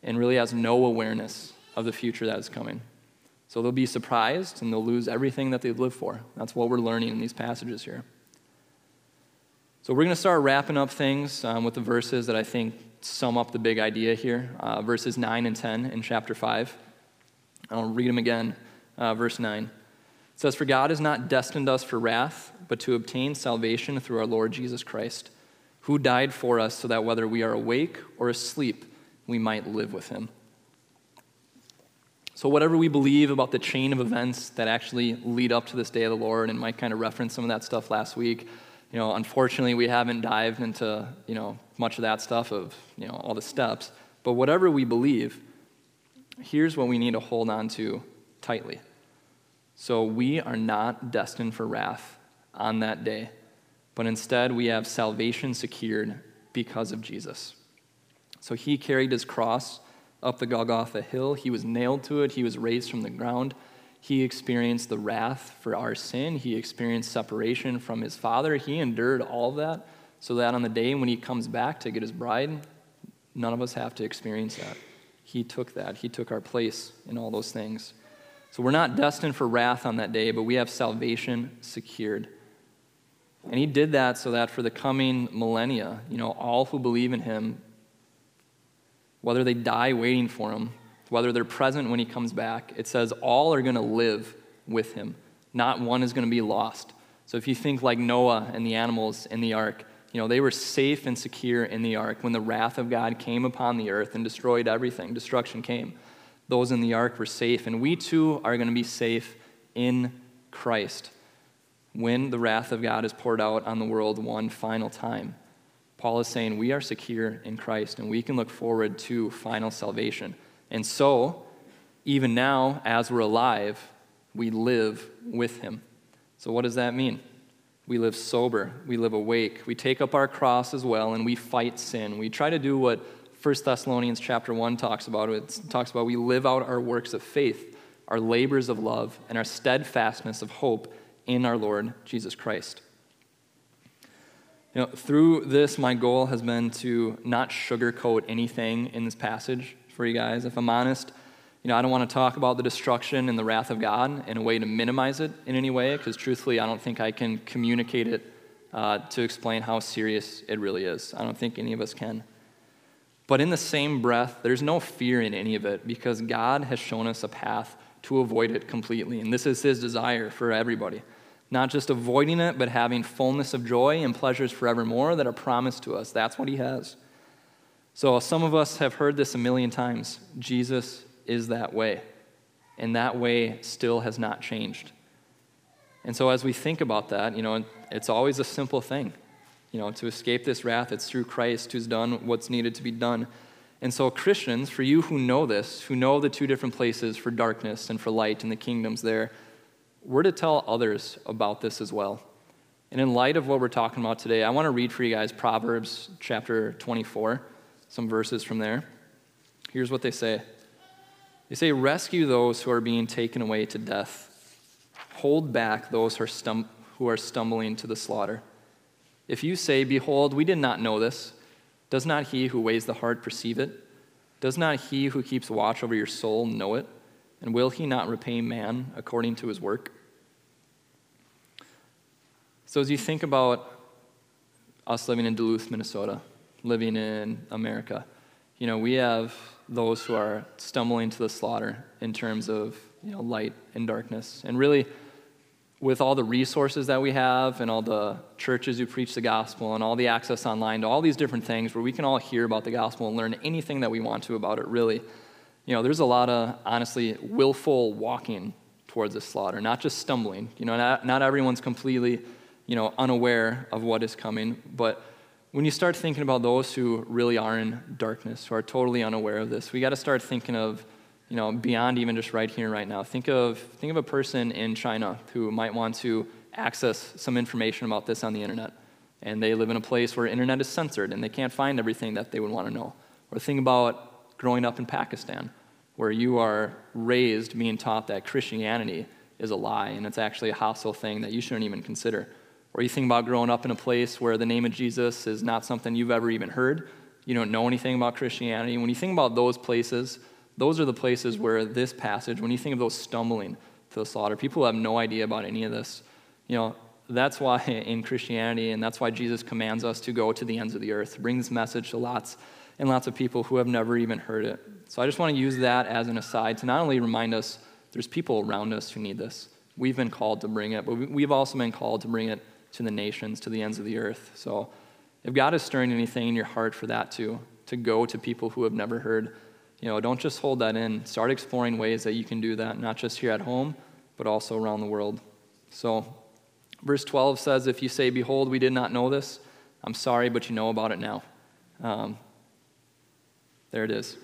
[0.02, 2.80] and really has no awareness of the future that is coming.
[3.48, 6.20] So they'll be surprised and they'll lose everything that they've lived for.
[6.36, 8.04] That's what we're learning in these passages here.
[9.82, 12.74] So we're going to start wrapping up things um, with the verses that I think
[13.00, 16.76] sum up the big idea here uh, verses 9 and 10 in chapter 5.
[17.70, 18.54] I'll read them again.
[18.98, 19.70] Uh, verse 9 it
[20.36, 24.26] says, For God has not destined us for wrath, but to obtain salvation through our
[24.26, 25.30] Lord Jesus Christ,
[25.80, 28.84] who died for us so that whether we are awake or asleep,
[29.26, 30.28] we might live with him.
[32.34, 35.88] So, whatever we believe about the chain of events that actually lead up to this
[35.88, 38.46] day of the Lord, and Mike kind of referenced some of that stuff last week,
[38.92, 43.06] you know, unfortunately, we haven't dived into, you know, much of that stuff of, you
[43.06, 43.92] know, all the steps.
[44.24, 45.40] But whatever we believe,
[46.40, 48.02] here's what we need to hold on to
[48.40, 48.80] tightly.
[49.76, 52.18] So we are not destined for wrath
[52.52, 53.30] on that day,
[53.94, 56.20] but instead we have salvation secured
[56.52, 57.54] because of Jesus.
[58.40, 59.80] So he carried his cross
[60.22, 63.54] up the Golgotha hill, he was nailed to it, he was raised from the ground.
[64.00, 66.36] He experienced the wrath for our sin.
[66.36, 68.56] He experienced separation from his father.
[68.56, 69.86] He endured all that
[70.20, 72.66] so that on the day when he comes back to get his bride,
[73.34, 74.76] none of us have to experience that.
[75.22, 75.98] He took that.
[75.98, 77.92] He took our place in all those things.
[78.50, 82.28] So we're not destined for wrath on that day, but we have salvation secured.
[83.44, 87.12] And he did that so that for the coming millennia, you know, all who believe
[87.12, 87.60] in him,
[89.20, 90.70] whether they die waiting for him
[91.10, 94.34] whether they're present when he comes back, it says all are going to live
[94.66, 95.14] with him.
[95.52, 96.92] Not one is going to be lost.
[97.26, 100.40] So if you think like Noah and the animals in the ark, you know, they
[100.40, 103.90] were safe and secure in the ark when the wrath of God came upon the
[103.90, 105.14] earth and destroyed everything.
[105.14, 105.94] Destruction came.
[106.48, 109.36] Those in the ark were safe, and we too are going to be safe
[109.74, 110.12] in
[110.50, 111.10] Christ
[111.92, 115.34] when the wrath of God is poured out on the world one final time.
[115.96, 119.70] Paul is saying we are secure in Christ and we can look forward to final
[119.70, 120.34] salvation.
[120.70, 121.42] And so,
[122.04, 123.80] even now, as we're alive,
[124.34, 125.82] we live with him.
[126.38, 127.20] So, what does that mean?
[127.86, 131.34] We live sober, we live awake, we take up our cross as well, and we
[131.34, 132.18] fight sin.
[132.18, 133.04] We try to do what
[133.42, 135.28] 1 Thessalonians chapter 1 talks about.
[135.30, 139.36] It talks about we live out our works of faith, our labors of love, and
[139.36, 140.94] our steadfastness of hope
[141.26, 142.82] in our Lord Jesus Christ.
[144.74, 149.76] You know, through this, my goal has been to not sugarcoat anything in this passage
[150.00, 150.46] for you guys.
[150.46, 151.12] If I'm honest,
[151.62, 154.26] you know, I don't want to talk about the destruction and the wrath of God
[154.26, 157.10] in a way to minimize it in any way, because truthfully, I don't think I
[157.10, 158.32] can communicate it
[158.72, 161.12] uh, to explain how serious it really is.
[161.14, 162.24] I don't think any of us can.
[163.26, 166.78] But in the same breath, there's no fear in any of it because God has
[166.78, 169.20] shown us a path to avoid it completely.
[169.20, 171.02] And this is His desire for everybody.
[171.50, 175.82] Not just avoiding it, but having fullness of joy and pleasures forevermore that are promised
[175.82, 176.10] to us.
[176.10, 176.96] That's what He has.
[177.94, 180.20] So, some of us have heard this a million times.
[180.38, 182.00] Jesus is that way,
[182.78, 184.92] and that way still has not changed.
[186.04, 189.12] And so, as we think about that, you know, it's always a simple thing.
[189.72, 192.90] You know, to escape this wrath, it's through Christ who's done what's needed to be
[192.90, 193.26] done.
[193.82, 197.30] And so, Christians, for you who know this, who know the two different places for
[197.30, 199.30] darkness and for light and the kingdoms there,
[200.04, 202.22] we're to tell others about this as well.
[202.90, 205.14] And in light of what we're talking about today, I want to read for you
[205.14, 207.40] guys Proverbs chapter 24
[207.90, 208.84] some verses from there.
[209.70, 210.40] Here's what they say
[211.50, 214.30] They say, Rescue those who are being taken away to death,
[215.16, 218.42] hold back those who are, stum- who are stumbling to the slaughter.
[219.28, 221.34] If you say, Behold, we did not know this,
[221.90, 223.84] does not he who weighs the heart perceive it?
[224.40, 226.86] Does not he who keeps watch over your soul know it?
[227.42, 229.92] And will he not repay man according to his work?
[232.66, 233.80] So, as you think about
[234.86, 236.20] us living in Duluth, Minnesota,
[236.62, 238.04] living in America.
[238.58, 239.34] You know, we have
[239.68, 244.42] those who are stumbling to the slaughter in terms of you know, light and darkness.
[244.44, 244.86] And really,
[245.80, 249.74] with all the resources that we have and all the churches who preach the gospel
[249.74, 252.44] and all the access online to all these different things where we can all hear
[252.44, 255.00] about the gospel and learn anything that we want to about it, really,
[255.64, 258.52] you know, there's a lot of, honestly, willful walking
[258.88, 260.50] towards the slaughter, not just stumbling.
[260.58, 262.20] You know, not, not everyone's completely,
[262.66, 265.02] you know, unaware of what is coming, but
[265.52, 269.38] when you start thinking about those who really are in darkness, who are totally unaware
[269.38, 270.84] of this, we got to start thinking of
[271.28, 273.04] you know, beyond even just right here, and right now.
[273.04, 277.86] Think of, think of a person in China who might want to access some information
[277.86, 278.72] about this on the internet.
[279.22, 282.14] And they live in a place where internet is censored and they can't find everything
[282.14, 282.94] that they would want to know.
[283.30, 285.50] Or think about growing up in Pakistan,
[285.94, 289.06] where you are raised being taught that Christianity
[289.38, 292.28] is a lie and it's actually a hostile thing that you shouldn't even consider.
[292.74, 295.42] Or you think about growing up in a place where the name of Jesus is
[295.42, 296.88] not something you've ever even heard.
[297.24, 298.78] You don't know anything about Christianity.
[298.78, 300.18] When you think about those places,
[300.56, 303.56] those are the places where this passage, when you think of those stumbling
[303.90, 306.02] to the slaughter, people have no idea about any of this.
[306.46, 306.76] You know,
[307.08, 310.74] that's why in Christianity, and that's why Jesus commands us to go to the ends
[310.74, 312.36] of the earth, bring this message to lots
[312.78, 314.60] and lots of people who have never even heard it.
[314.88, 317.58] So I just want to use that as an aside to not only remind us
[317.92, 319.48] there's people around us who need this.
[319.76, 322.40] We've been called to bring it, but we've also been called to bring it
[322.72, 324.32] to the nations, to the ends of the earth.
[324.34, 324.70] So
[325.24, 328.50] if God is stirring anything in your heart for that too, to go to people
[328.50, 329.36] who have never heard,
[329.80, 331.04] you know, don't just hold that in.
[331.06, 333.74] Start exploring ways that you can do that, not just here at home,
[334.16, 335.20] but also around the world.
[335.70, 336.04] So,
[336.82, 339.40] verse 12 says, If you say, Behold, we did not know this,
[339.82, 341.22] I'm sorry, but you know about it now.
[341.82, 342.18] Um,
[343.70, 344.18] there it is.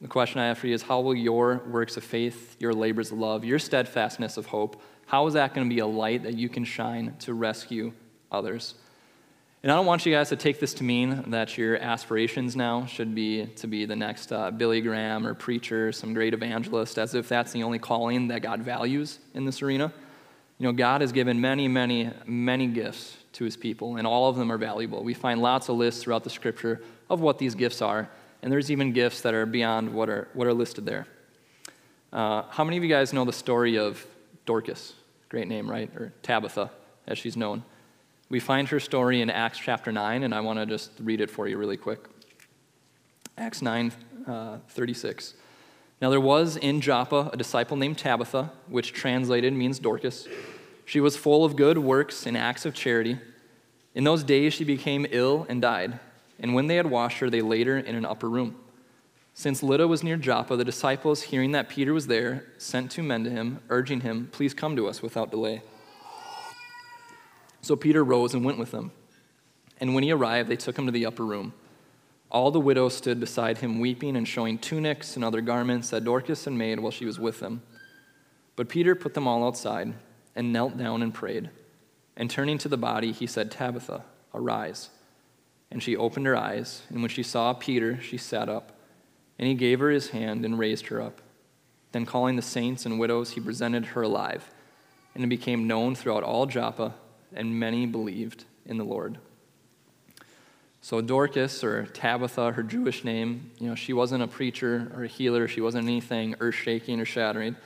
[0.00, 3.12] The question I have for you is how will your works of faith, your labors
[3.12, 6.34] of love, your steadfastness of hope, how is that going to be a light that
[6.34, 7.92] you can shine to rescue
[8.30, 8.74] others?
[9.62, 12.86] And I don't want you guys to take this to mean that your aspirations now
[12.86, 17.14] should be to be the next uh, Billy Graham or preacher, some great evangelist, as
[17.14, 19.92] if that's the only calling that God values in this arena.
[20.58, 24.36] You know, God has given many, many, many gifts to his people, and all of
[24.36, 25.02] them are valuable.
[25.02, 28.08] We find lots of lists throughout the scripture of what these gifts are,
[28.42, 31.06] and there's even gifts that are beyond what are, what are listed there.
[32.12, 34.06] Uh, how many of you guys know the story of
[34.46, 34.94] Dorcas?
[35.28, 35.94] Great name, right?
[35.96, 36.70] Or Tabitha,
[37.06, 37.64] as she's known.
[38.28, 41.30] We find her story in Acts chapter 9, and I want to just read it
[41.30, 42.00] for you really quick.
[43.36, 43.92] Acts 9
[44.26, 45.34] uh, 36.
[46.00, 50.26] Now there was in Joppa a disciple named Tabitha, which translated means Dorcas.
[50.84, 53.18] She was full of good works and acts of charity.
[53.94, 55.98] In those days she became ill and died,
[56.38, 58.56] and when they had washed her, they laid her in an upper room.
[59.38, 63.22] Since Lydda was near Joppa, the disciples, hearing that Peter was there, sent two men
[63.24, 65.60] to him, urging him, Please come to us without delay.
[67.60, 68.92] So Peter rose and went with them.
[69.78, 71.52] And when he arrived, they took him to the upper room.
[72.30, 76.46] All the widows stood beside him, weeping and showing tunics and other garments that Dorcas
[76.46, 77.62] had made while she was with them.
[78.56, 79.92] But Peter put them all outside
[80.34, 81.50] and knelt down and prayed.
[82.16, 84.88] And turning to the body, he said, Tabitha, arise.
[85.70, 88.72] And she opened her eyes, and when she saw Peter, she sat up.
[89.38, 91.20] And he gave her his hand and raised her up.
[91.92, 94.50] Then, calling the saints and widows, he presented her alive.
[95.14, 96.94] And it became known throughout all Joppa
[97.34, 99.18] and many believed in the Lord.
[100.80, 105.08] So Dorcas, or Tabitha, her Jewish name, you know, she wasn't a preacher or a
[105.08, 105.48] healer.
[105.48, 107.56] She wasn't anything earth-shaking or shattering.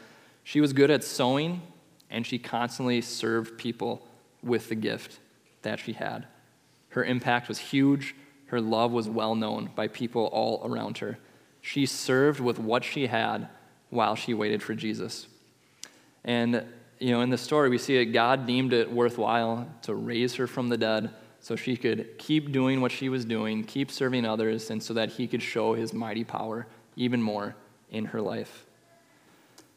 [0.42, 1.60] She was good at sewing,
[2.08, 4.06] and she constantly served people
[4.42, 5.18] with the gift
[5.62, 6.26] that she had.
[6.90, 8.14] Her impact was huge.
[8.46, 11.18] Her love was well known by people all around her.
[11.60, 13.48] She served with what she had
[13.90, 15.26] while she waited for Jesus.
[16.24, 16.64] And
[16.98, 20.46] you know, in the story, we see that God deemed it worthwhile to raise her
[20.46, 24.70] from the dead so she could keep doing what she was doing, keep serving others,
[24.70, 27.56] and so that he could show his mighty power even more
[27.90, 28.66] in her life.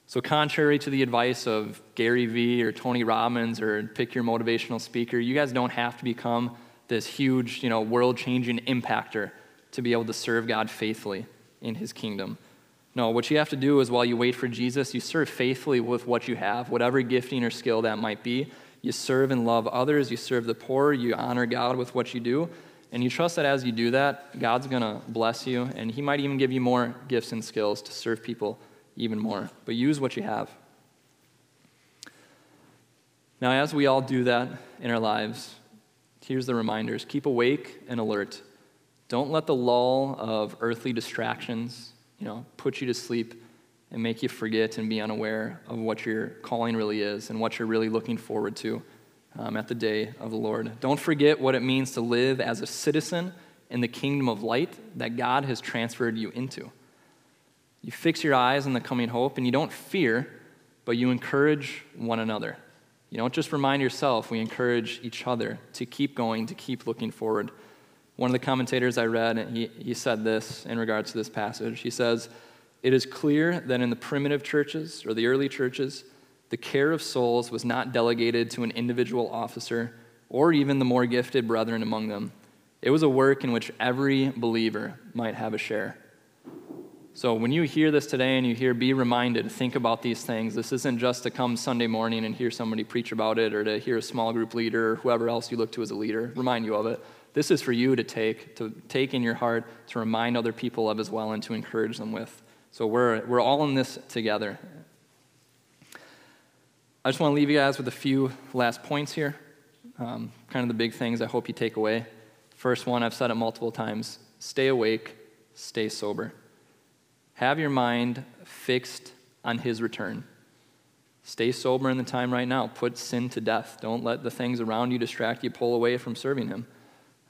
[0.05, 4.81] So, contrary to the advice of Gary Vee or Tony Robbins or pick your motivational
[4.81, 6.57] speaker, you guys don't have to become
[6.89, 9.31] this huge, you know, world changing impactor
[9.71, 11.25] to be able to serve God faithfully
[11.63, 12.37] in his kingdom.
[12.95, 15.79] No, what you have to do is while you wait for Jesus, you serve faithfully
[15.79, 18.51] with what you have, whatever gifting or skill that might be.
[18.83, 22.19] You serve and love others, you serve the poor, you honor God with what you
[22.19, 22.49] do,
[22.91, 26.01] and you trust that as you do that, God's going to bless you, and He
[26.01, 28.59] might even give you more gifts and skills to serve people
[28.95, 29.49] even more.
[29.65, 30.51] But use what you have.
[33.41, 34.49] Now, as we all do that
[34.79, 35.55] in our lives,
[36.21, 38.41] here's the reminders keep awake and alert.
[39.07, 43.43] Don't let the lull of earthly distractions you know, put you to sleep
[43.91, 47.59] and make you forget and be unaware of what your calling really is and what
[47.59, 48.81] you're really looking forward to
[49.37, 50.79] um, at the day of the Lord.
[50.79, 53.33] Don't forget what it means to live as a citizen
[53.69, 56.71] in the kingdom of light that God has transferred you into.
[57.81, 60.27] You fix your eyes on the coming hope and you don't fear,
[60.85, 62.57] but you encourage one another.
[63.09, 67.11] You don't just remind yourself, we encourage each other to keep going, to keep looking
[67.11, 67.51] forward.
[68.15, 71.79] One of the commentators I read, he, he said this in regards to this passage.
[71.79, 72.29] He says,
[72.83, 76.03] It is clear that in the primitive churches or the early churches,
[76.49, 79.95] the care of souls was not delegated to an individual officer
[80.29, 82.31] or even the more gifted brethren among them.
[82.81, 85.97] It was a work in which every believer might have a share.
[87.15, 90.55] So when you hear this today and you hear, be reminded, think about these things.
[90.55, 93.77] This isn't just to come Sunday morning and hear somebody preach about it or to
[93.77, 96.65] hear a small group leader or whoever else you look to as a leader remind
[96.65, 97.03] you of it.
[97.33, 100.89] This is for you to take, to take in your heart, to remind other people
[100.89, 102.41] of as well, and to encourage them with.
[102.71, 104.59] So we're, we're all in this together.
[107.05, 109.35] I just want to leave you guys with a few last points here.
[109.99, 112.05] Um, kind of the big things I hope you take away.
[112.55, 115.15] First one, I've said it multiple times stay awake,
[115.53, 116.33] stay sober.
[117.35, 119.11] Have your mind fixed
[119.43, 120.23] on his return.
[121.23, 122.67] Stay sober in the time right now.
[122.67, 123.77] Put sin to death.
[123.81, 126.67] Don't let the things around you distract you, pull away from serving him.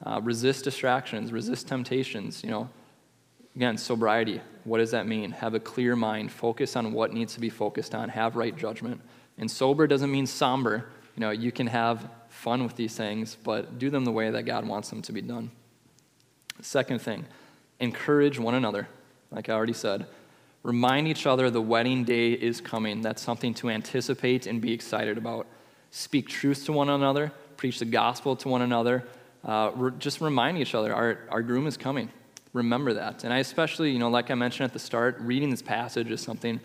[0.04, 2.42] Uh, resist distractions, resist temptations.
[2.44, 2.70] You know,
[3.56, 4.40] again, sobriety.
[4.64, 5.30] What does that mean?
[5.30, 6.30] Have a clear mind.
[6.30, 8.08] Focus on what needs to be focused on.
[8.10, 9.00] Have right judgment.
[9.38, 10.86] And sober doesn't mean somber.
[11.16, 14.42] You know, you can have fun with these things, but do them the way that
[14.42, 15.50] God wants them to be done.
[16.60, 17.24] Second thing,
[17.80, 18.88] encourage one another.
[19.30, 20.06] Like I already said,
[20.62, 23.00] remind each other the wedding day is coming.
[23.00, 25.46] That's something to anticipate and be excited about.
[25.90, 29.04] Speak truth to one another, preach the gospel to one another,
[29.44, 32.08] uh, re- just remind each other our, our groom is coming.
[32.52, 33.24] Remember that.
[33.24, 36.20] And I especially, you know, like I mentioned at the start, reading this passage is
[36.20, 36.60] something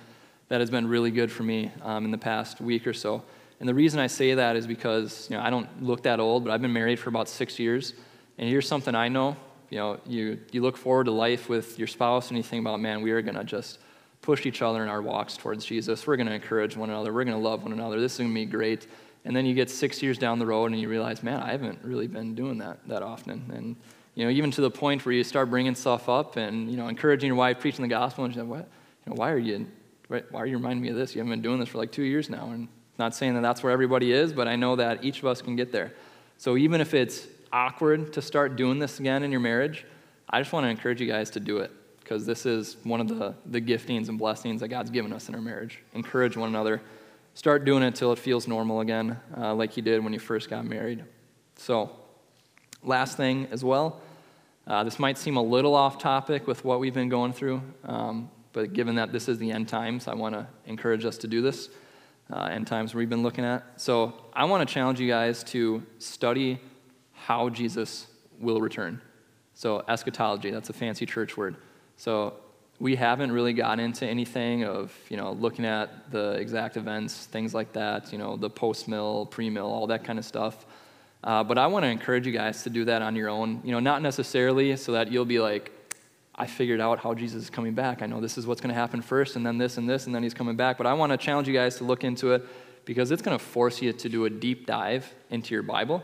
[0.49, 3.23] that has been really good for me um, in the past week or so.
[3.59, 6.43] And the reason I say that is because, you know, I don't look that old,
[6.43, 7.93] but I've been married for about six years.
[8.37, 9.35] And here's something I know.
[9.69, 12.79] You know, you, you look forward to life with your spouse and you think about,
[12.79, 13.79] man, we are going to just
[14.21, 16.07] push each other in our walks towards Jesus.
[16.07, 17.13] We're going to encourage one another.
[17.13, 17.99] We're going to love one another.
[17.99, 18.87] This is going to be great.
[19.25, 21.79] And then you get six years down the road and you realize, man, I haven't
[21.83, 23.51] really been doing that that often.
[23.53, 23.75] And,
[24.15, 26.87] you know, even to the point where you start bringing stuff up and, you know,
[26.87, 28.67] encouraging your wife, preaching the gospel, and she's like, what?
[29.05, 29.67] You know, why are you,
[30.07, 31.15] why are you reminding me of this?
[31.15, 32.51] You haven't been doing this for like two years now.
[32.51, 32.67] And
[32.97, 35.55] not saying that that's where everybody is, but I know that each of us can
[35.55, 35.93] get there.
[36.37, 39.85] So even if it's awkward to start doing this again in your marriage,
[40.29, 43.07] I just want to encourage you guys to do it because this is one of
[43.07, 45.79] the, the giftings and blessings that God's given us in our marriage.
[45.93, 46.81] Encourage one another
[47.39, 50.49] Start doing it till it feels normal again, uh, like you did when you first
[50.49, 51.05] got married.
[51.55, 51.89] So,
[52.83, 54.01] last thing as well,
[54.67, 58.29] uh, this might seem a little off topic with what we've been going through, um,
[58.51, 61.41] but given that this is the end times, I want to encourage us to do
[61.41, 61.69] this.
[62.29, 63.63] Uh, end times we've been looking at.
[63.77, 66.59] So, I want to challenge you guys to study
[67.13, 68.99] how Jesus will return.
[69.53, 71.55] So, eschatology, that's a fancy church word.
[71.95, 72.33] So,
[72.79, 77.53] we haven't really gotten into anything of you know looking at the exact events things
[77.53, 80.65] like that you know the post mill pre mill all that kind of stuff.
[81.21, 83.71] Uh, but i want to encourage you guys to do that on your own you
[83.71, 85.71] know not necessarily so that you'll be like
[86.35, 88.01] i figured out how jesus is coming back.
[88.01, 90.15] I know this is what's going to happen first and then this and this and
[90.15, 90.77] then he's coming back.
[90.77, 92.45] But i want to challenge you guys to look into it
[92.85, 96.01] because it's going to force you to do a deep dive into your bible.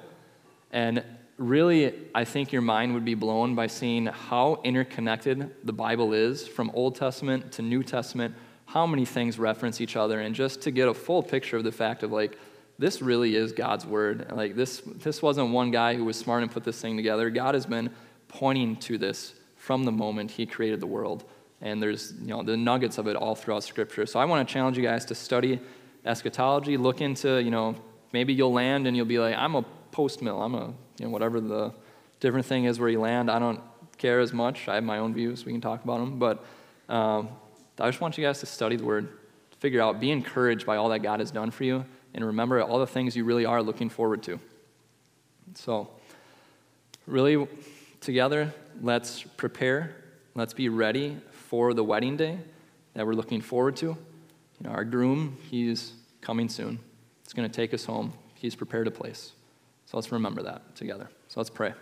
[0.71, 1.03] And
[1.37, 6.47] really, I think your mind would be blown by seeing how interconnected the Bible is
[6.47, 10.71] from Old Testament to New Testament, how many things reference each other, and just to
[10.71, 12.37] get a full picture of the fact of like,
[12.77, 14.31] this really is God's word.
[14.31, 17.29] Like this, this wasn't one guy who was smart and put this thing together.
[17.29, 17.89] God has been
[18.27, 21.23] pointing to this from the moment He created the world,
[21.61, 24.05] and there's you know the nuggets of it all throughout Scripture.
[24.05, 25.59] So I want to challenge you guys to study
[26.05, 26.77] eschatology.
[26.77, 27.75] Look into you know
[28.11, 30.41] maybe you'll land and you'll be like, I'm a post mill.
[30.41, 31.73] I'm a you know, whatever the
[32.19, 33.29] different thing is where you land.
[33.29, 33.59] I don't
[33.97, 34.67] care as much.
[34.67, 35.45] I have my own views.
[35.45, 36.19] We can talk about them.
[36.19, 36.43] But
[36.89, 37.29] um,
[37.79, 39.09] I just want you guys to study the Word,
[39.59, 42.79] figure out, be encouraged by all that God has done for you, and remember all
[42.79, 44.39] the things you really are looking forward to.
[45.55, 45.89] So,
[47.05, 47.47] really,
[48.01, 49.95] together, let's prepare.
[50.33, 52.39] Let's be ready for the wedding day
[52.93, 53.85] that we're looking forward to.
[53.87, 53.97] You
[54.61, 56.79] know, our groom, he's coming soon.
[57.23, 58.13] It's going to take us home.
[58.35, 59.33] He's prepared a place.
[59.85, 61.09] So let's remember that together.
[61.27, 61.73] So let's pray.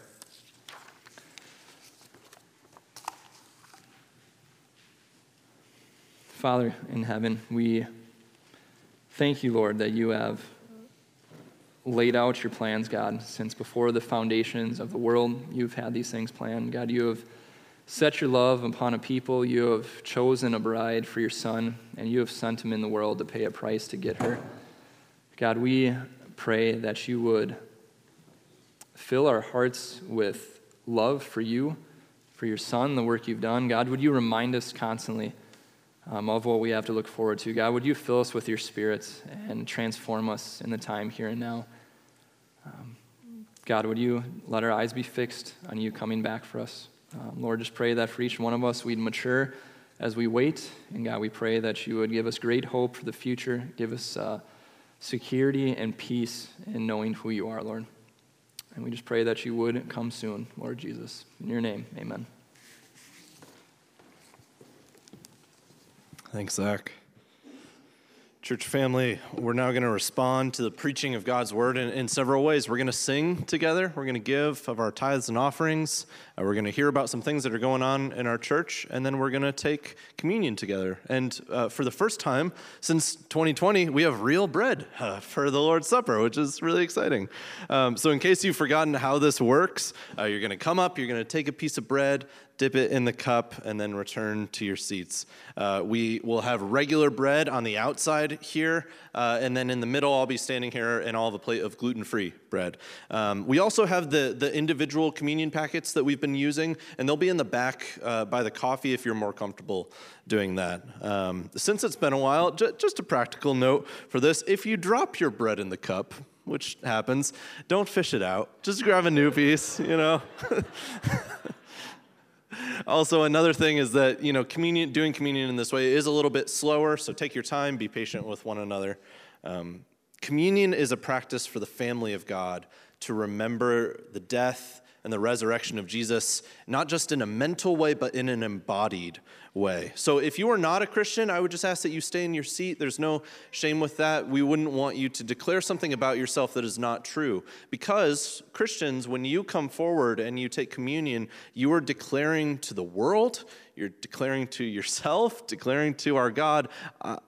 [6.25, 7.85] Father in heaven, we
[9.11, 10.41] thank you, Lord, that you have
[11.85, 15.41] laid out your plans, God, since before the foundations of the world.
[15.51, 16.71] You've had these things planned.
[16.71, 17.23] God, you have
[17.85, 19.45] set your love upon a people.
[19.45, 22.87] You have chosen a bride for your son, and you have sent him in the
[22.87, 24.39] world to pay a price to get her.
[25.37, 25.95] God, we
[26.35, 27.55] pray that you would
[28.93, 31.77] fill our hearts with love for you,
[32.33, 33.67] for your Son, the work you've done.
[33.67, 35.33] God, would you remind us constantly
[36.09, 37.53] um, of what we have to look forward to?
[37.53, 39.09] God, would you fill us with your Spirit
[39.47, 41.65] and transform us in the time here and now?
[42.65, 42.97] Um,
[43.65, 46.89] God, would you let our eyes be fixed on you coming back for us?
[47.13, 49.53] Um, Lord, just pray that for each one of us we'd mature
[49.99, 50.69] as we wait.
[50.93, 53.93] And God, we pray that you would give us great hope for the future, give
[53.93, 54.39] us uh,
[54.99, 57.85] security and peace in knowing who you are, Lord.
[58.75, 61.25] And we just pray that you would come soon, Lord Jesus.
[61.41, 62.25] In your name, amen.
[66.31, 66.91] Thanks, Zach.
[68.43, 72.09] Church family, we're now going to respond to the preaching of God's word in, in
[72.09, 72.67] several ways.
[72.67, 73.93] We're going to sing together.
[73.95, 76.07] We're going to give of our tithes and offerings.
[76.37, 78.85] Uh, we're going to hear about some things that are going on in our church.
[78.89, 80.99] And then we're going to take communion together.
[81.07, 85.61] And uh, for the first time since 2020, we have real bread uh, for the
[85.61, 87.29] Lord's Supper, which is really exciting.
[87.69, 90.97] Um, so, in case you've forgotten how this works, uh, you're going to come up,
[90.97, 92.25] you're going to take a piece of bread,
[92.57, 95.25] dip it in the cup, and then return to your seats.
[95.57, 99.85] Uh, we will have regular bread on the outside here, uh, and then in the
[99.85, 102.77] middle, I'll be standing here and I'll have a plate of gluten free bread.
[103.09, 107.17] Um, we also have the, the individual communion packets that we've been using, and they'll
[107.17, 109.91] be in the back uh, by the coffee if you're more comfortable
[110.27, 110.83] doing that.
[111.01, 114.77] Um, since it's been a while, j- just a practical note for this if you
[114.77, 116.13] drop your bread in the cup,
[116.45, 117.33] which happens,
[117.67, 118.61] don't fish it out.
[118.63, 120.21] Just grab a new piece, you know?
[122.87, 126.11] also, another thing is that you know, communion, doing communion in this way is a
[126.11, 126.97] little bit slower.
[126.97, 128.99] So take your time, be patient with one another.
[129.43, 129.85] Um,
[130.21, 132.65] communion is a practice for the family of God
[133.01, 137.93] to remember the death and the resurrection of Jesus, not just in a mental way,
[137.93, 139.19] but in an embodied
[139.53, 139.91] way.
[139.95, 142.33] So if you are not a Christian, I would just ask that you stay in
[142.33, 142.79] your seat.
[142.79, 144.27] There's no shame with that.
[144.27, 147.43] We wouldn't want you to declare something about yourself that is not true.
[147.69, 152.83] Because Christians, when you come forward and you take communion, you are declaring to the
[152.83, 153.43] world,
[153.75, 156.69] you're declaring to yourself, declaring to our God,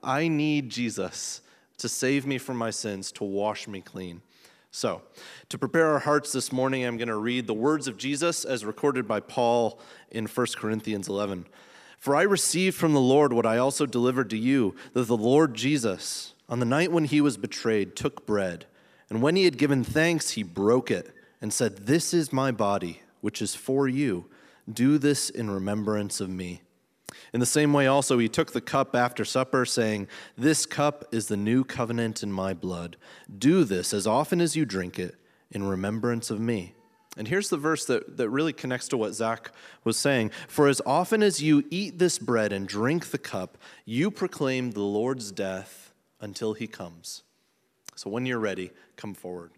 [0.02, 1.42] I need Jesus
[1.78, 4.22] to save me from my sins, to wash me clean.
[4.76, 5.04] So,
[5.48, 8.66] to prepare our hearts this morning, I'm going to read the words of Jesus as
[8.66, 9.80] recorded by Paul
[10.12, 11.46] in 1 Corinthians 11.
[11.98, 15.54] For I received from the Lord what I also delivered to you that the Lord
[15.54, 18.66] Jesus, on the night when he was betrayed, took bread,
[19.10, 23.00] and when he had given thanks, he broke it and said, This is my body,
[23.22, 24.26] which is for you.
[24.70, 26.64] Do this in remembrance of me.
[27.36, 30.08] In the same way, also, he took the cup after supper, saying,
[30.38, 32.96] This cup is the new covenant in my blood.
[33.38, 35.16] Do this as often as you drink it
[35.52, 36.76] in remembrance of me.
[37.18, 39.52] And here's the verse that, that really connects to what Zach
[39.84, 40.32] was saying.
[40.48, 44.80] For as often as you eat this bread and drink the cup, you proclaim the
[44.80, 47.24] Lord's death until he comes.
[47.96, 49.52] So when you're ready, come forward.